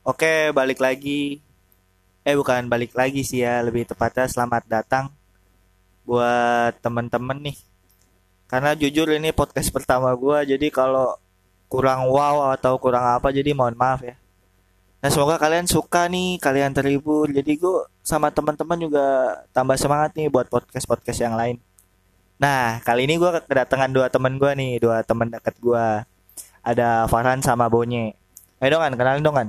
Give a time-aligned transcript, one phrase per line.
[0.00, 1.44] Oke, balik lagi.
[2.24, 5.12] Eh, bukan balik lagi sih ya, lebih tepatnya selamat datang
[6.08, 7.58] buat temen-temen nih.
[8.48, 11.20] Karena jujur ini podcast pertama gua, jadi kalau
[11.68, 14.16] kurang wow atau kurang apa, jadi mohon maaf ya.
[15.04, 17.28] Nah, semoga kalian suka nih, kalian terhibur.
[17.28, 19.04] Jadi gue sama teman-teman juga
[19.52, 21.56] tambah semangat nih buat podcast-podcast yang lain.
[22.40, 25.86] Nah, kali ini gue kedatangan dua temen gue nih, dua temen deket gue.
[26.64, 28.16] Ada Farhan sama Bonye.
[28.60, 29.48] Ayo dong kan, kenalin dong kan.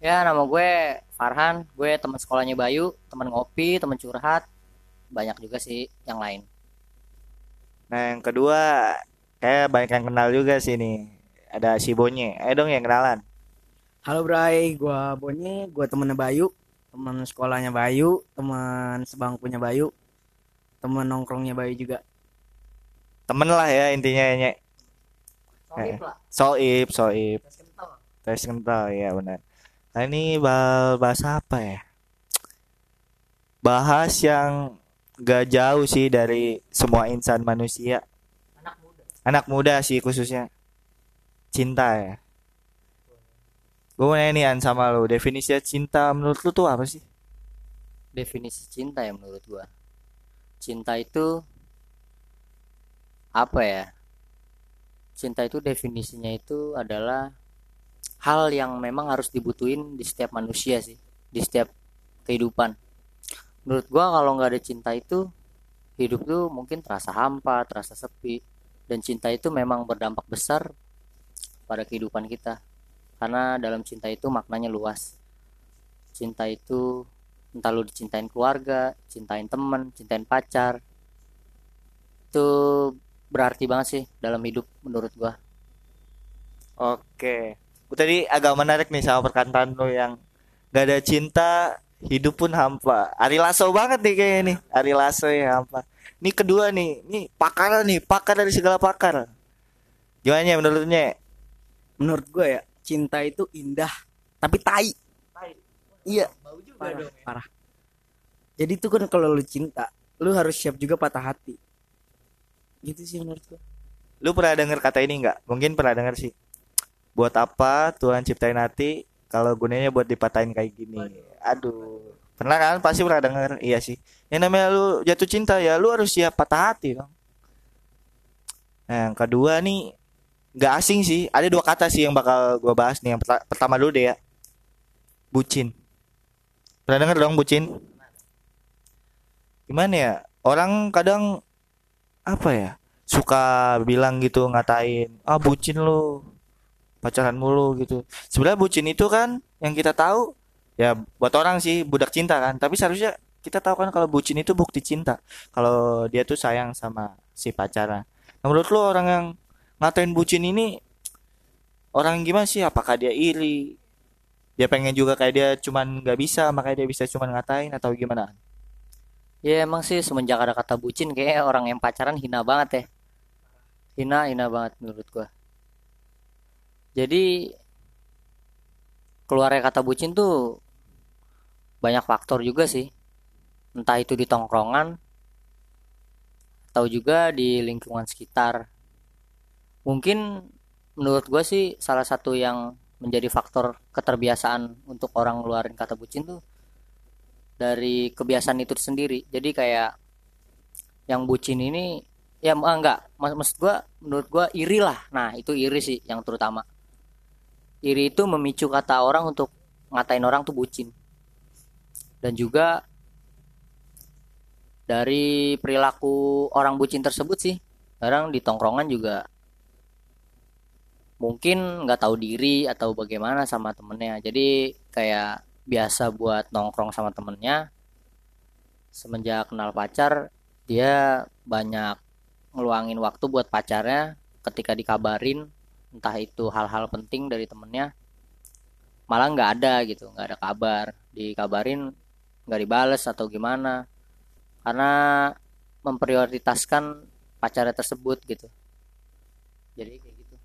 [0.00, 4.48] Ya, nama gue Farhan, gue teman sekolahnya Bayu, teman ngopi, teman curhat,
[5.12, 6.40] banyak juga sih yang lain.
[7.92, 8.96] Nah, yang kedua,
[9.44, 11.04] kayak banyak yang kenal juga sih nih.
[11.52, 12.32] Ada si Bonye.
[12.40, 13.20] Ayo dong yang kenalan.
[14.00, 16.48] Halo Bray, gua Bonye, gua temennya Bayu,
[16.88, 19.92] teman sekolahnya Bayu, teman sebangkunya Bayu,
[20.80, 22.00] teman nongkrongnya Bayu juga.
[23.28, 24.34] Temen lah ya intinya ya.
[24.40, 24.56] Nyek.
[25.68, 27.40] Sohib lah, Soib, soib.
[27.44, 27.88] tes kental.
[28.24, 29.49] Tes kental ya benar.
[29.94, 31.78] Nah ini bah- bahas apa ya?
[33.60, 34.76] Bahas yang
[35.20, 38.00] gak jauh sih dari semua insan manusia.
[38.56, 39.02] Anak muda.
[39.28, 40.48] Anak muda sih khususnya.
[41.54, 42.14] Cinta ya.
[44.00, 47.04] Gue mau nanya nih An sama lo, definisi cinta menurut lu tuh apa sih?
[48.10, 49.64] Definisi cinta ya menurut gue.
[50.62, 51.42] Cinta itu
[53.32, 53.84] apa ya?
[55.14, 57.36] Cinta itu definisinya itu adalah
[58.20, 60.96] hal yang memang harus dibutuhin di setiap manusia sih,
[61.32, 61.72] di setiap
[62.28, 62.76] kehidupan.
[63.64, 65.28] Menurut gua kalau nggak ada cinta itu
[66.00, 68.40] hidup tuh mungkin terasa hampa, terasa sepi.
[68.88, 70.74] Dan cinta itu memang berdampak besar
[71.68, 72.58] pada kehidupan kita.
[73.20, 75.14] Karena dalam cinta itu maknanya luas.
[76.10, 77.06] Cinta itu
[77.54, 80.82] entah lu dicintain keluarga, cintain temen, cintain pacar.
[82.26, 82.48] Itu
[83.30, 85.38] berarti banget sih dalam hidup menurut gua.
[86.80, 87.59] Oke.
[87.90, 90.14] Gue tadi agak menarik nih sama perkataan lo yang
[90.70, 93.10] gak ada cinta, hidup pun hampa.
[93.18, 94.56] Ari Lasso banget nih kayaknya nih.
[94.70, 95.82] Ari Lasso ya hampa.
[96.22, 99.26] Ini kedua nih, ini pakar nih, pakar dari segala pakar.
[100.22, 101.04] Gimana Nye, menurutnya?
[101.98, 103.90] Menurut gua ya, cinta itu indah,
[104.38, 104.94] tapi tai.
[106.06, 106.30] Iya,
[106.78, 107.46] parah, parah.
[108.54, 109.90] Jadi tuh kan kalau lu cinta,
[110.22, 111.58] lu harus siap juga patah hati.
[112.86, 113.60] Gitu sih menurut gua.
[114.22, 115.42] Lu pernah denger kata ini nggak?
[115.48, 116.32] Mungkin pernah denger sih.
[117.20, 121.20] Buat apa Tuhan ciptain hati kalau gunanya buat dipatahin kayak gini?
[121.44, 122.16] Aduh.
[122.32, 122.74] Pernah kan?
[122.80, 123.60] Pasti pernah denger.
[123.60, 124.00] Iya sih.
[124.32, 127.12] Yang namanya lu jatuh cinta ya lu harus siap patah hati dong.
[128.88, 129.92] Nah, yang kedua nih
[130.56, 131.28] nggak asing sih.
[131.28, 133.12] Ada dua kata sih yang bakal gua bahas nih.
[133.12, 134.14] Yang perta- pertama dulu deh ya.
[135.28, 135.76] Bucin.
[136.88, 137.68] Pernah denger dong bucin?
[139.68, 140.14] Gimana ya?
[140.40, 141.44] Orang kadang
[142.24, 142.70] apa ya?
[143.04, 146.24] Suka bilang gitu ngatain, "Ah, bucin lu."
[147.00, 148.04] Pacaran mulu gitu.
[148.28, 150.36] Sebenarnya bucin itu kan yang kita tahu
[150.76, 154.52] ya buat orang sih budak cinta kan, tapi seharusnya kita tahu kan kalau bucin itu
[154.52, 155.20] bukti cinta.
[155.52, 158.04] Kalau dia tuh sayang sama si pacarnya.
[158.40, 159.24] Nah, menurut lu orang yang
[159.80, 160.76] ngatain bucin ini
[161.96, 162.60] orang gimana sih?
[162.60, 163.80] Apakah dia iri?
[164.60, 168.36] Dia pengen juga kayak dia cuman nggak bisa, makanya dia bisa cuman ngatain atau gimana?
[169.40, 172.84] Ya emang sih semenjak ada kata bucin kayak orang yang pacaran hina banget ya.
[173.96, 175.32] Hina, hina banget menurut gua.
[176.90, 177.54] Jadi
[179.30, 180.58] keluarnya kata bucin tuh
[181.78, 182.90] banyak faktor juga sih.
[183.70, 184.98] Entah itu di tongkrongan
[186.70, 188.66] atau juga di lingkungan sekitar.
[189.86, 190.42] Mungkin
[190.98, 196.42] menurut gua sih salah satu yang menjadi faktor keterbiasaan untuk orang ngeluarin kata bucin tuh
[197.56, 199.24] dari kebiasaan itu sendiri.
[199.30, 199.90] Jadi kayak
[201.06, 202.02] yang bucin ini
[202.42, 204.98] ya enggak, maksud gua menurut gua iri lah.
[205.14, 206.66] Nah, itu iri sih yang terutama.
[207.80, 209.48] Iri itu memicu kata orang untuk
[209.88, 210.92] ngatain orang tuh bucin.
[212.20, 212.84] Dan juga
[214.84, 217.56] dari perilaku orang bucin tersebut sih.
[217.96, 219.24] Kadang di tongkrongan juga
[221.20, 224.20] mungkin nggak tahu diri atau bagaimana sama temennya.
[224.24, 227.68] Jadi kayak biasa buat nongkrong sama temennya.
[228.90, 230.34] Semenjak kenal pacar,
[230.66, 231.96] dia banyak
[232.50, 235.46] ngeluangin waktu buat pacarnya ketika dikabarin
[235.90, 237.90] entah itu hal-hal penting dari temennya
[239.10, 241.90] malah nggak ada gitu nggak ada kabar dikabarin
[242.46, 243.86] nggak dibales atau gimana
[244.62, 244.90] karena
[245.82, 247.06] memprioritaskan
[247.42, 248.46] pacarnya tersebut gitu
[249.74, 250.36] jadi kayak gitu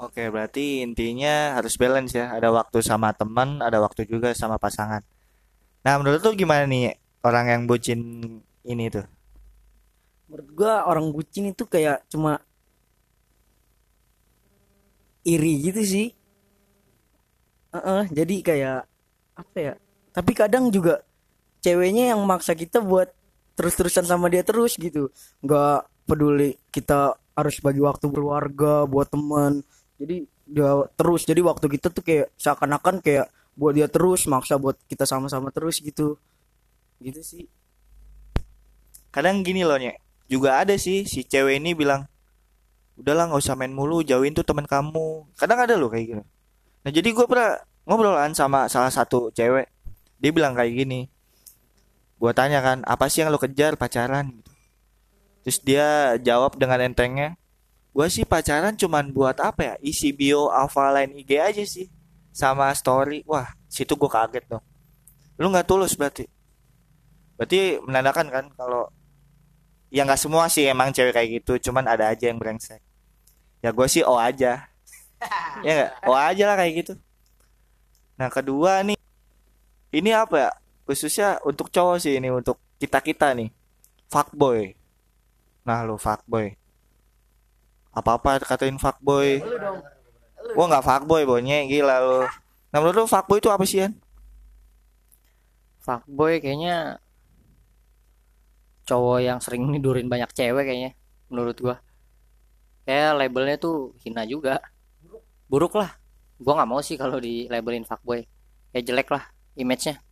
[0.00, 2.32] Oke, berarti intinya harus balance ya.
[2.32, 5.04] Ada waktu sama teman, ada waktu juga sama pasangan.
[5.84, 8.00] Nah, menurut lu gimana nih orang yang bucin
[8.64, 9.04] ini tuh?
[10.24, 12.40] Menurut gua orang bucin itu kayak cuma
[15.26, 16.08] iri gitu sih.
[17.70, 18.80] Heeh, jadi kayak
[19.38, 19.74] apa ya
[20.10, 21.06] tapi kadang juga
[21.62, 23.14] ceweknya yang maksa kita buat
[23.54, 25.12] terus-terusan sama dia terus gitu.
[25.44, 29.62] Nggak peduli kita harus bagi waktu keluarga buat teman.
[30.00, 31.22] Jadi dia terus.
[31.28, 35.78] Jadi waktu kita tuh kayak seakan-akan kayak buat dia terus maksa buat kita sama-sama terus
[35.78, 36.18] gitu.
[36.98, 37.44] Gitu sih.
[39.14, 40.26] Kadang gini loh Nyek.
[40.30, 42.06] Juga ada sih si cewek ini bilang
[43.00, 45.26] udahlah nggak usah main mulu jauhin tuh teman kamu.
[45.34, 46.22] Kadang ada loh kayak gitu.
[46.84, 49.68] Nah jadi gue pernah ngobrolan sama salah satu cewek.
[50.20, 51.08] Dia bilang kayak gini
[52.20, 54.28] gue tanya kan apa sih yang lo kejar pacaran?
[54.28, 54.52] Gitu.
[55.40, 55.86] Terus dia
[56.20, 57.40] jawab dengan entengnya
[57.90, 59.74] gue sih pacaran cuman buat apa ya?
[59.80, 61.88] Isi bio offline IG aja sih
[62.30, 63.24] sama story.
[63.24, 64.64] Wah situ gue kaget dong.
[65.40, 66.28] Lu nggak tulus berarti.
[67.40, 68.92] Berarti menandakan kan kalau
[69.90, 72.78] ya nggak semua sih emang cewek kayak gitu cuman ada aja yang brengsek
[73.64, 74.66] ya gue sih oh aja.
[75.60, 75.90] Ya nggak?
[76.08, 76.92] Oh aja lah kayak gitu.
[78.16, 78.96] Nah kedua nih
[79.92, 80.50] ini apa ya?
[80.88, 83.52] Khususnya untuk cowok sih ini untuk kita kita nih.
[84.08, 84.72] Fuckboy.
[85.68, 86.56] Nah lo fuckboy.
[87.92, 89.44] Apa apa katain fuckboy.
[90.56, 92.20] Gua nggak fuckboy bonya gila lo
[92.70, 93.92] nah menurut lo fuckboy itu apa sih Yan?
[95.82, 97.02] fuckboy kayaknya
[98.86, 100.90] cowok yang sering nidurin banyak cewek kayaknya
[101.30, 101.76] menurut gua
[102.90, 104.58] kayak labelnya tuh hina juga.
[105.46, 105.94] Buruk lah.
[106.42, 108.26] Gua nggak mau sih kalau di labelin fuckboy.
[108.74, 109.22] Kayak jelek lah
[109.54, 110.02] image-nya.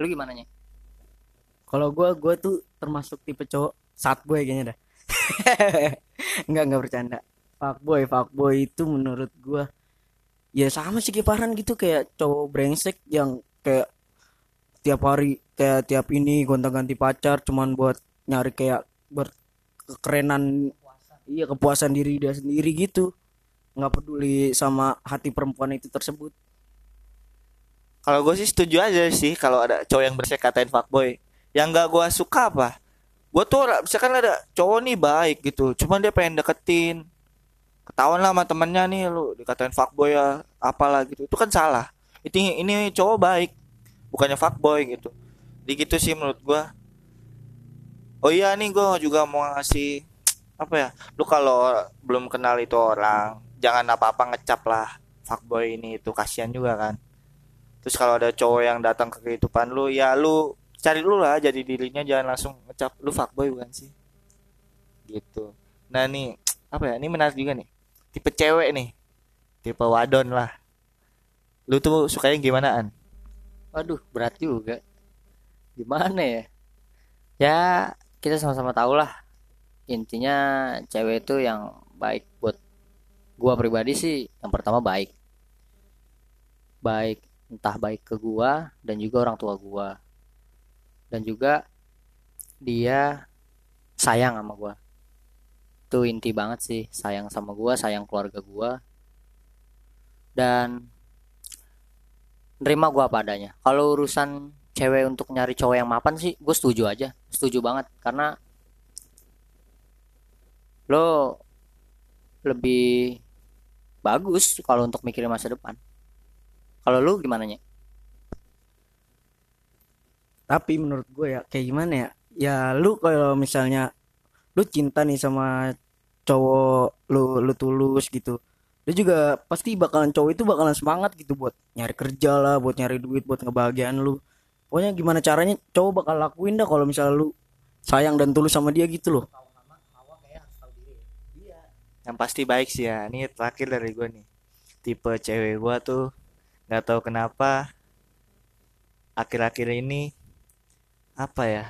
[0.00, 0.48] Lu gimana nya
[1.72, 4.78] kalau gua gua tuh termasuk tipe cowok saat boy kayaknya dah.
[6.52, 7.18] Nggak nggak bercanda.
[7.56, 9.64] Fuckboy fuckboy itu menurut gua
[10.52, 13.88] ya sama sih Farhan gitu kayak cowok brengsek yang kayak
[14.84, 17.96] tiap hari kayak tiap ini gonta-ganti pacar cuman buat
[18.28, 20.74] nyari kayak berkerenan
[21.28, 23.14] iya kepuasan diri dia sendiri gitu.
[23.72, 26.30] Nggak peduli sama hati perempuan itu tersebut.
[28.02, 31.22] Kalau gue sih setuju aja sih kalau ada cowok yang bersih katain fuckboy.
[31.54, 32.68] Yang gak gue suka apa?
[33.30, 37.06] Gue tuh misalkan ada cowok nih baik gitu cuman dia pengen deketin.
[37.86, 41.30] Ketahuan lah sama temennya nih lu dikatain fuckboy ya apalah gitu.
[41.30, 41.94] Itu kan salah.
[42.26, 43.50] Itu ini cowok baik
[44.10, 45.14] bukannya fuckboy gitu.
[45.62, 46.62] Di gitu sih menurut gue
[48.22, 50.06] oh iya nih gue juga mau ngasih
[50.62, 50.88] apa ya?
[51.18, 54.88] Lu kalau belum kenal itu orang jangan apa-apa ngecap lah
[55.22, 56.94] fuckboy ini itu kasihan juga kan.
[57.82, 61.62] Terus kalau ada cowok yang datang ke kehidupan lu ya lu cari lu lah jadi
[61.62, 63.90] dirinya jangan langsung ngecap lu fuckboy bukan sih?
[65.06, 65.54] Gitu.
[65.90, 66.34] Nah nih
[66.70, 66.94] apa ya?
[66.98, 67.68] Ini menarik juga nih.
[68.10, 68.88] Tipe cewek nih.
[69.62, 70.50] Tipe wadon lah.
[71.70, 72.90] Lu tuh sukanya gimanaan?
[73.70, 74.82] Waduh berat juga.
[75.78, 76.42] Gimana ya?
[77.38, 77.58] Ya
[78.18, 79.21] kita sama-sama tahu lah
[79.90, 80.36] intinya
[80.86, 82.56] cewek itu yang baik buat
[83.38, 85.10] gua pribadi sih yang pertama baik.
[86.82, 89.98] Baik entah baik ke gua dan juga orang tua gua.
[91.12, 91.66] Dan juga
[92.62, 93.28] dia
[93.98, 94.74] sayang sama gua.
[95.86, 98.80] Itu inti banget sih sayang sama gua sayang keluarga gua.
[100.32, 100.88] Dan
[102.62, 103.52] nerima gua apa adanya.
[103.60, 107.12] Kalau urusan cewek untuk nyari cowok yang mapan sih gue setuju aja.
[107.28, 108.40] Setuju banget karena
[110.90, 111.38] lo
[112.42, 113.22] lebih
[114.02, 115.78] bagus kalau untuk mikirin masa depan.
[116.82, 117.58] Kalau lu gimana nya?
[120.50, 122.08] Tapi menurut gue ya kayak gimana ya?
[122.34, 123.94] Ya lu kalau misalnya
[124.58, 125.72] lu cinta nih sama
[126.26, 128.38] cowok lu lu tulus gitu
[128.82, 132.98] lu juga pasti bakalan cowok itu bakalan semangat gitu buat nyari kerja lah buat nyari
[132.98, 134.18] duit buat ngebahagiaan lu.
[134.66, 137.30] Pokoknya gimana caranya cowok bakal lakuin dah kalau misalnya lu
[137.86, 139.24] sayang dan tulus sama dia gitu loh
[142.02, 143.06] yang pasti baik sih ya.
[143.06, 144.26] Ini terakhir dari gue nih.
[144.82, 146.04] Tipe cewek gue tuh
[146.66, 147.70] nggak tahu kenapa
[149.12, 150.16] akhir-akhir ini
[151.12, 151.64] apa ya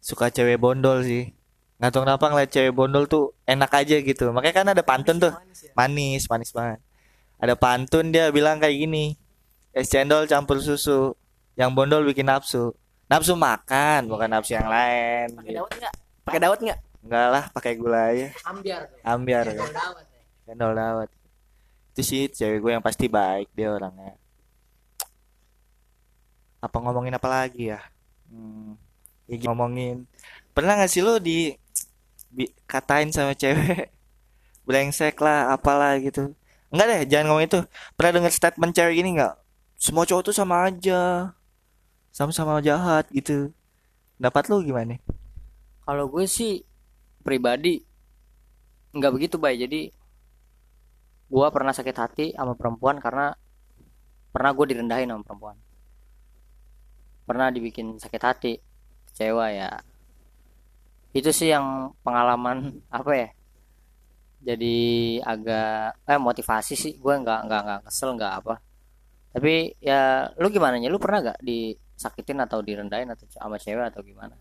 [0.00, 1.36] suka cewek bondol sih.
[1.78, 4.32] Nggak tahu kenapa ngeliat cewek bondol tuh enak aja gitu.
[4.32, 5.32] Makanya kan ada pantun tuh.
[5.76, 6.80] Manis manis banget.
[7.38, 9.14] Ada pantun dia bilang kayak gini
[9.70, 11.12] es cendol campur susu
[11.54, 12.72] yang bondol bikin nafsu.
[13.12, 15.36] Nafsu makan bukan nafsu yang lain.
[15.36, 15.94] Pakai dawet nggak?
[16.24, 18.28] Pakai dawet nggak enggak lah pakai gula aja.
[18.46, 18.82] Ambiar.
[19.04, 19.66] Ambiar ya.
[20.46, 21.10] Cendol dawet
[21.98, 24.14] itu sih cewek gue yang pasti baik dia orangnya.
[26.62, 27.82] Apa ngomongin apa lagi ya?
[28.30, 28.78] Hmm,
[29.26, 30.06] ya ngomongin.
[30.54, 31.58] Pernah gak sih lo di,
[32.30, 33.90] di katain sama cewek?
[34.70, 36.30] Brengsek lah apalah gitu.
[36.70, 37.60] Enggak deh jangan ngomong itu.
[37.98, 39.34] Pernah denger statement cewek ini nggak?
[39.74, 41.34] Semua cowok tuh sama aja.
[42.14, 43.50] Sama-sama jahat gitu.
[44.22, 45.02] Dapat lo gimana?
[45.82, 46.62] Kalau gue sih
[47.22, 47.82] pribadi
[48.94, 49.80] nggak begitu baik jadi
[51.28, 53.36] gue pernah sakit hati sama perempuan karena
[54.32, 55.56] pernah gue direndahin sama perempuan.
[57.28, 58.52] Pernah dibikin sakit hati
[59.12, 59.70] kecewa ya.
[61.12, 63.28] Itu sih yang pengalaman apa ya
[64.38, 64.78] jadi
[65.20, 66.92] agak eh motivasi sih.
[66.96, 68.54] Gue nggak nggak nggak kesel nggak apa.
[69.36, 70.88] Tapi ya lu gimana nya?
[70.88, 74.32] Lu pernah gak disakitin atau direndahin atau sama cewek atau gimana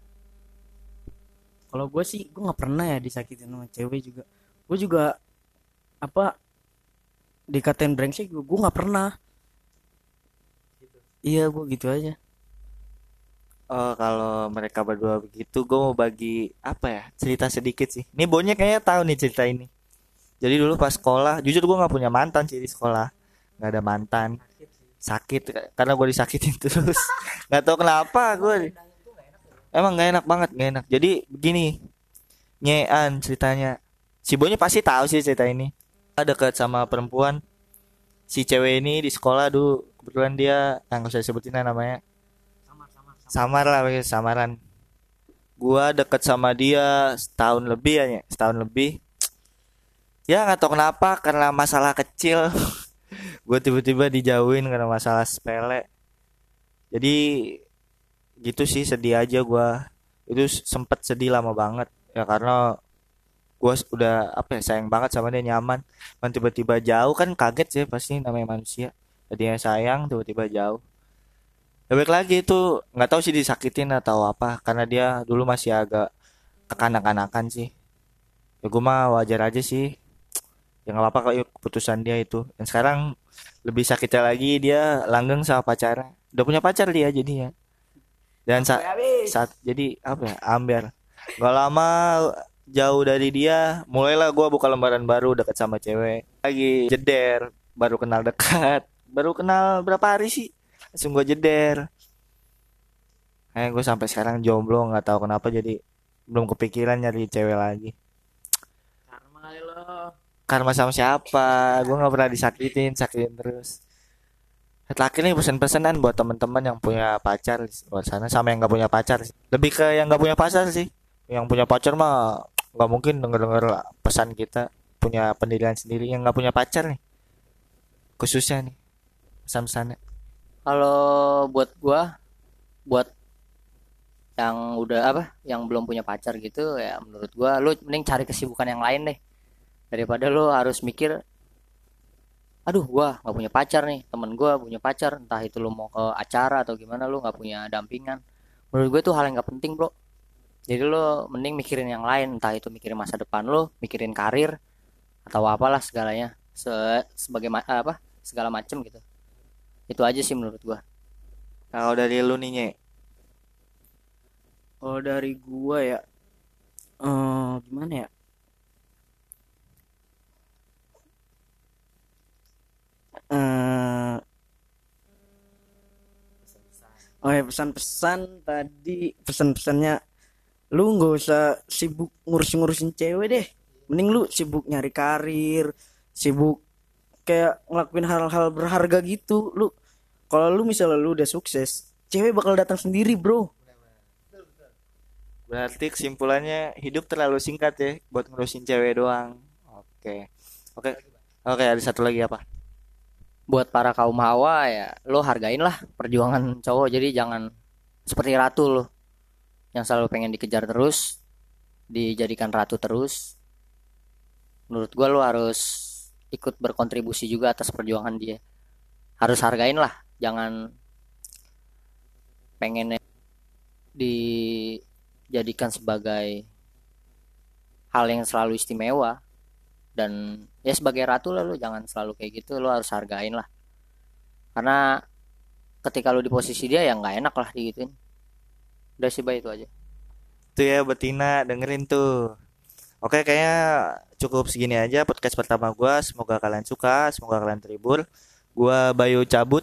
[1.67, 4.24] kalau gue sih gue nggak pernah ya disakitin sama cewek juga
[4.67, 5.03] gue juga
[5.97, 6.36] apa
[7.47, 9.15] dikatain brengsek gue gue nggak pernah
[11.24, 12.15] iya gue gitu aja
[13.67, 18.07] Oh, kalau mereka berdua begitu, gue mau bagi apa ya cerita sedikit sih.
[18.15, 19.67] Ini Bonya kayaknya tahu nih cerita ini.
[20.39, 23.12] Jadi dulu pas sekolah, jujur gue nggak punya mantan sih di sekolah,
[23.59, 24.29] nggak ada mantan.
[25.03, 26.95] Sakit karena gue disakitin terus.
[27.51, 28.71] Nggak tahu kenapa gue.
[29.71, 30.86] Emang nggak enak banget, nggak enak.
[30.89, 31.65] Jadi begini,
[32.63, 33.77] nyean ceritanya.
[34.24, 35.71] Si Bonya pasti tahu sih cerita ini.
[36.17, 37.39] Ada deket sama perempuan.
[38.27, 40.57] Si cewek ini di sekolah dulu kebetulan dia,
[40.91, 42.03] nggak usah sebutin namanya
[43.27, 44.55] samar lah pakai samaran
[45.59, 48.21] gua deket sama dia setahun lebih ya Nye.
[48.31, 49.03] setahun lebih
[50.24, 52.47] ya nggak tahu kenapa karena masalah kecil
[53.47, 55.88] gue tiba-tiba dijauhin karena masalah sepele
[56.91, 57.15] jadi
[58.41, 59.89] gitu sih sedih aja gua.
[60.29, 61.89] Itu sempet sedih lama banget.
[62.13, 62.77] Ya karena
[63.58, 65.82] gua udah apa ya sayang banget sama dia nyaman.
[66.22, 68.94] Kan tiba-tiba jauh kan kaget sih pasti namanya manusia.
[69.29, 70.79] Tadinya sayang tiba-tiba jauh.
[71.88, 76.12] Ya balik lagi itu nggak tahu sih disakitin atau apa karena dia dulu masih agak
[76.67, 77.72] kekanak-kanakan sih.
[78.60, 79.96] Ya gue mah wajar aja sih.
[80.84, 82.44] Ya nggak apa-apa kalau keputusan dia itu.
[82.60, 83.00] Dan sekarang
[83.63, 86.12] lebih sakitnya lagi dia langgeng sama pacarnya.
[86.36, 87.51] Udah punya pacar dia jadinya
[88.48, 88.80] dan saat
[89.27, 90.96] saat jadi apa ya amber.
[91.36, 91.89] Gak lama
[92.63, 96.24] jauh dari dia mulailah gue buka lembaran baru deket sama cewek.
[96.39, 98.88] Lagi jeder baru kenal dekat.
[99.08, 100.48] Baru kenal berapa hari sih?
[100.96, 101.92] Langsung gue jeder.
[103.51, 105.84] Kayak gue sampai sekarang jomblo nggak tahu kenapa jadi
[106.24, 107.92] belum kepikiran nyari cewek lagi.
[109.12, 110.16] Karma lo.
[110.48, 111.84] Karma sama siapa?
[111.84, 113.87] Gue nggak pernah disakitin sakitin terus
[114.96, 117.72] terakhir nih pesan-pesanan buat teman-teman yang punya pacar di
[118.08, 119.20] sana sama yang nggak punya pacar
[119.51, 120.88] lebih ke yang nggak punya pacar sih.
[121.27, 124.72] Yang punya pacar mah nggak mungkin denger-denger pesan kita.
[124.98, 127.00] Punya pendirian sendiri yang nggak punya pacar nih.
[128.15, 128.75] Khususnya nih
[129.44, 129.98] pesan-pesannya.
[130.63, 132.20] Kalau buat gua
[132.88, 133.12] buat
[134.39, 138.67] yang udah apa yang belum punya pacar gitu ya menurut gua lu mending cari kesibukan
[138.72, 139.17] yang lain deh.
[139.91, 141.24] Daripada lu harus mikir
[142.67, 144.00] aduh gua nggak punya pacar nih.
[144.12, 147.57] Temen gua punya pacar entah itu lu mau ke acara atau gimana lu nggak punya
[147.74, 148.17] dampingan.
[148.71, 149.89] Menurut gue tuh hal yang nggak penting bro.
[150.69, 150.97] Jadi lu
[151.33, 154.51] mending mikirin yang lain entah itu mikirin masa depan lu mikirin karir
[155.27, 156.27] atau apalah segalanya.
[156.62, 156.71] Se
[157.15, 159.00] sebagai ma- apa segala macem gitu.
[159.91, 160.79] Itu aja sih menurut gua.
[161.71, 162.67] Kalau dari lu nih Nye?
[164.79, 166.00] Kalau dari gua ya
[167.07, 168.07] eh gimana ya
[173.27, 174.15] eh
[177.24, 179.93] oh ya pesan-pesan tadi pesan-pesannya
[180.72, 183.46] lu nggak usah sibuk ngurus-ngurusin cewek deh
[183.91, 185.75] mending lu sibuk nyari karir
[186.15, 186.63] sibuk
[187.27, 189.72] kayak ngelakuin hal-hal berharga gitu lu
[190.31, 193.51] kalau lu misalnya lu udah sukses cewek bakal datang sendiri bro
[195.48, 199.39] Berarti kesimpulannya hidup terlalu singkat ya buat ngurusin cewek doang.
[199.63, 200.27] Oke.
[200.75, 200.91] Oke.
[201.48, 202.43] Oke, ada satu lagi apa?
[203.48, 206.92] Buat para kaum hawa ya lo hargain lah perjuangan cowok.
[206.92, 207.48] Jadi jangan
[208.04, 208.84] seperti ratu lo
[209.72, 211.24] yang selalu pengen dikejar terus
[211.88, 213.39] dijadikan ratu terus.
[214.68, 215.60] Menurut gua lo harus
[216.27, 218.44] ikut berkontribusi juga atas perjuangan dia.
[219.16, 220.75] Harus hargain lah jangan
[222.60, 223.00] pengen
[223.96, 226.44] dijadikan sebagai
[227.96, 229.24] hal yang selalu istimewa
[229.98, 233.50] dan ya sebagai ratu lah lu jangan selalu kayak gitu lu harus hargain lah
[234.54, 235.01] karena
[235.82, 237.89] ketika lu di posisi dia ya nggak enak lah digituin
[239.01, 239.68] udah sih baik itu aja
[240.58, 242.34] Tuh ya betina dengerin tuh.
[242.98, 246.01] Oke, kayaknya cukup segini aja podcast pertama gua.
[246.01, 248.10] Semoga kalian suka, semoga kalian terhibur.
[248.58, 249.62] Gua Bayu cabut.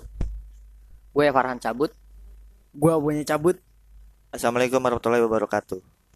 [1.15, 1.95] gue Farhan cabut
[2.75, 3.55] gua punya cabut
[4.35, 5.94] Assalamualaikum warahmatullahi wabarakatuh.